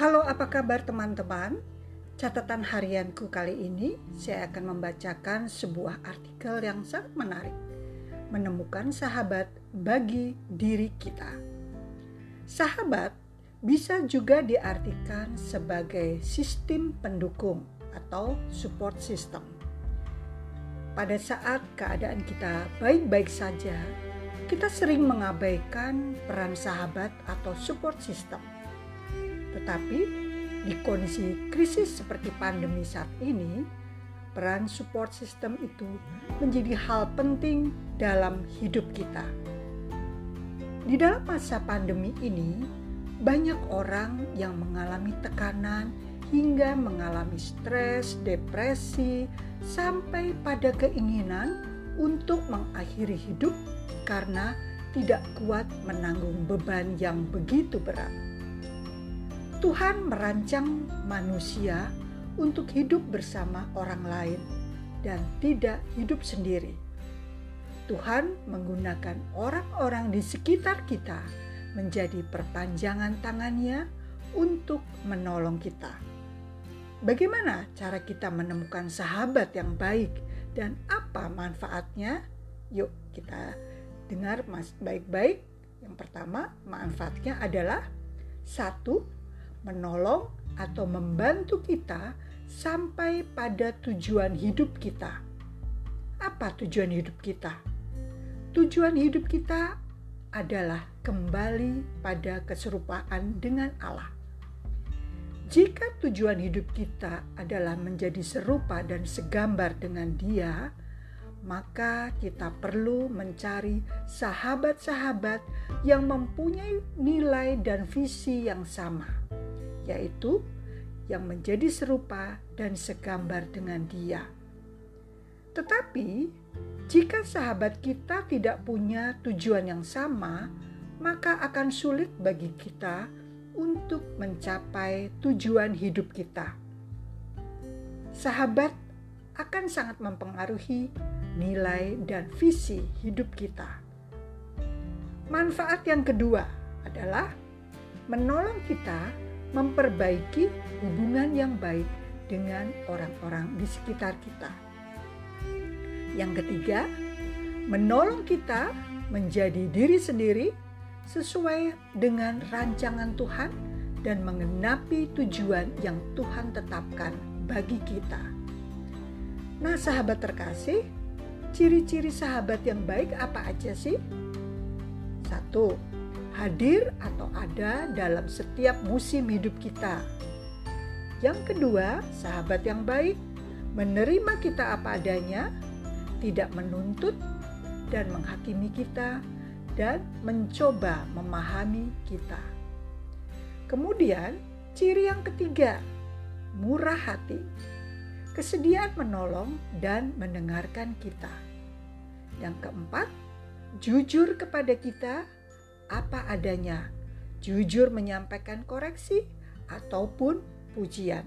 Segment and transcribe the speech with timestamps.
[0.00, 1.60] Halo, apa kabar teman-teman?
[2.16, 7.52] Catatan harianku kali ini saya akan membacakan sebuah artikel yang sangat menarik.
[8.32, 11.36] Menemukan sahabat bagi diri kita.
[12.48, 13.12] Sahabat
[13.60, 19.44] bisa juga diartikan sebagai sistem pendukung atau support system.
[20.96, 23.76] Pada saat keadaan kita baik-baik saja,
[24.48, 28.40] kita sering mengabaikan peran sahabat atau support system
[29.56, 29.98] tetapi
[30.68, 33.64] di kondisi krisis seperti pandemi saat ini,
[34.36, 35.88] peran support system itu
[36.38, 39.24] menjadi hal penting dalam hidup kita.
[40.84, 42.60] Di dalam masa pandemi ini,
[43.20, 45.92] banyak orang yang mengalami tekanan
[46.32, 49.28] hingga mengalami stres, depresi,
[49.60, 51.60] sampai pada keinginan
[52.00, 53.52] untuk mengakhiri hidup
[54.08, 54.56] karena
[54.96, 58.10] tidak kuat menanggung beban yang begitu berat.
[59.60, 61.92] Tuhan merancang manusia
[62.40, 64.40] untuk hidup bersama orang lain
[65.04, 66.72] dan tidak hidup sendiri.
[67.84, 71.20] Tuhan menggunakan orang-orang di sekitar kita
[71.76, 73.84] menjadi perpanjangan tangannya
[74.32, 75.92] untuk menolong kita.
[77.04, 80.16] Bagaimana cara kita menemukan sahabat yang baik
[80.56, 82.24] dan apa manfaatnya?
[82.72, 83.52] Yuk kita
[84.08, 84.40] dengar
[84.80, 85.44] baik-baik.
[85.84, 87.84] Yang pertama, manfaatnya adalah
[88.44, 89.19] satu,
[89.64, 92.16] menolong atau membantu kita
[92.50, 95.22] sampai pada tujuan hidup kita.
[96.20, 97.56] Apa tujuan hidup kita?
[98.52, 99.78] Tujuan hidup kita
[100.34, 104.10] adalah kembali pada keserupaan dengan Allah.
[105.50, 110.70] Jika tujuan hidup kita adalah menjadi serupa dan segambar dengan Dia,
[111.42, 115.42] maka kita perlu mencari sahabat-sahabat
[115.82, 119.19] yang mempunyai nilai dan visi yang sama
[119.88, 120.42] yaitu
[121.10, 124.22] yang menjadi serupa dan segambar dengan Dia.
[125.50, 126.30] Tetapi,
[126.86, 130.46] jika sahabat kita tidak punya tujuan yang sama,
[131.02, 133.10] maka akan sulit bagi kita
[133.58, 136.54] untuk mencapai tujuan hidup kita.
[138.14, 138.70] Sahabat
[139.34, 140.92] akan sangat mempengaruhi
[141.40, 143.80] nilai dan visi hidup kita.
[145.30, 146.42] Manfaat yang kedua
[146.84, 147.30] adalah
[148.10, 150.46] menolong kita memperbaiki
[150.82, 151.86] hubungan yang baik
[152.30, 154.50] dengan orang-orang di sekitar kita.
[156.14, 156.86] Yang ketiga,
[157.66, 158.70] menolong kita
[159.10, 160.48] menjadi diri sendiri
[161.10, 163.50] sesuai dengan rancangan Tuhan
[164.06, 167.12] dan mengenapi tujuan yang Tuhan tetapkan
[167.50, 168.22] bagi kita.
[169.60, 170.86] Nah, sahabat terkasih,
[171.52, 173.98] ciri-ciri sahabat yang baik apa aja sih?
[175.26, 175.76] Satu,
[176.38, 176.94] hadir
[177.40, 180.04] ada dalam setiap musim hidup kita.
[181.24, 183.16] Yang kedua, sahabat yang baik
[183.72, 185.48] menerima kita apa adanya,
[186.20, 187.16] tidak menuntut
[187.88, 189.20] dan menghakimi kita,
[189.78, 192.40] dan mencoba memahami kita.
[193.70, 194.36] Kemudian,
[194.74, 195.78] ciri yang ketiga,
[196.58, 197.38] murah hati,
[198.34, 201.30] kesediaan menolong dan mendengarkan kita.
[202.42, 203.08] Yang keempat,
[203.78, 205.14] jujur kepada kita
[205.90, 206.90] apa adanya,
[207.40, 209.24] jujur menyampaikan koreksi
[209.68, 210.40] ataupun
[210.76, 211.26] pujian.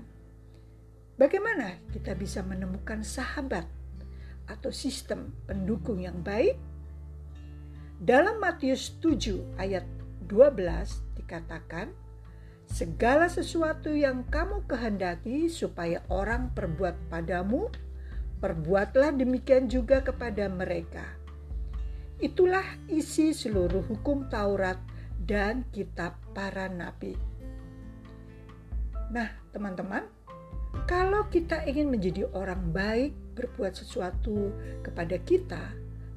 [1.17, 3.69] Bagaimana kita bisa menemukan sahabat
[4.49, 6.57] atau sistem pendukung yang baik?
[8.01, 9.85] Dalam Matius 7 ayat
[10.25, 11.93] 12 dikatakan,
[12.65, 17.69] segala sesuatu yang kamu kehendaki supaya orang perbuat padamu,
[18.41, 21.23] perbuatlah demikian juga kepada mereka
[22.23, 24.79] Itulah isi seluruh hukum Taurat
[25.23, 27.15] dan kitab para nabi.
[29.13, 30.03] Nah, teman-teman,
[30.89, 34.51] kalau kita ingin menjadi orang baik, berbuat sesuatu
[34.81, 35.63] kepada kita,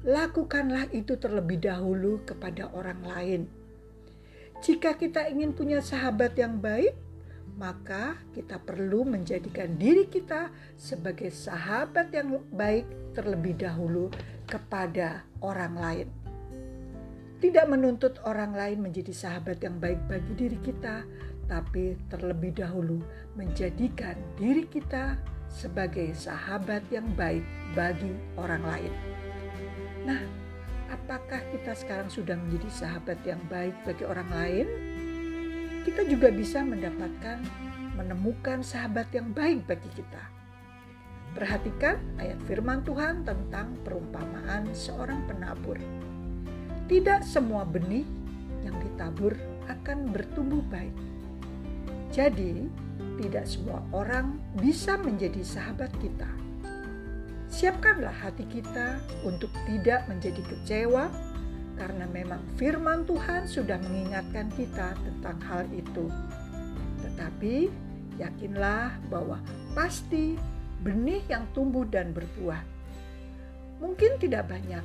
[0.01, 3.41] lakukanlah itu terlebih dahulu kepada orang lain.
[4.65, 6.97] Jika kita ingin punya sahabat yang baik,
[7.57, 14.09] maka kita perlu menjadikan diri kita sebagai sahabat yang baik terlebih dahulu
[14.49, 16.26] kepada orang lain.
[17.37, 21.05] Tidak menuntut orang lain menjadi sahabat yang baik bagi diri kita,
[21.45, 22.97] tapi terlebih dahulu
[23.37, 27.45] menjadikan diri kita sebagai sahabat yang baik
[27.77, 28.09] bagi
[28.41, 28.93] orang lain.
[30.03, 30.21] Nah,
[30.89, 34.67] apakah kita sekarang sudah menjadi sahabat yang baik bagi orang lain?
[35.85, 37.39] Kita juga bisa mendapatkan,
[37.95, 40.37] menemukan sahabat yang baik bagi kita
[41.37, 45.77] Perhatikan ayat firman Tuhan tentang perumpamaan seorang penabur.
[46.87, 48.07] Tidak semua benih
[48.63, 49.35] yang ditabur
[49.67, 50.95] akan bertumbuh baik.
[52.15, 52.63] Jadi,
[53.19, 56.31] tidak semua orang bisa menjadi sahabat kita.
[57.51, 61.11] Siapkanlah hati kita untuk tidak menjadi kecewa,
[61.75, 66.07] karena memang firman Tuhan sudah mengingatkan kita tentang hal itu.
[67.03, 67.67] Tetapi
[68.15, 69.43] yakinlah bahwa
[69.75, 70.39] pasti
[70.81, 72.63] benih yang tumbuh dan berbuah.
[73.83, 74.81] Mungkin tidak banyak,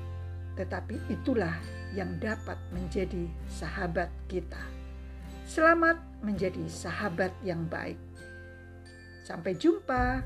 [0.58, 1.56] tetapi itulah
[1.92, 4.60] yang dapat menjadi sahabat kita.
[5.44, 8.00] Selamat menjadi sahabat yang baik.
[9.22, 10.24] Sampai jumpa.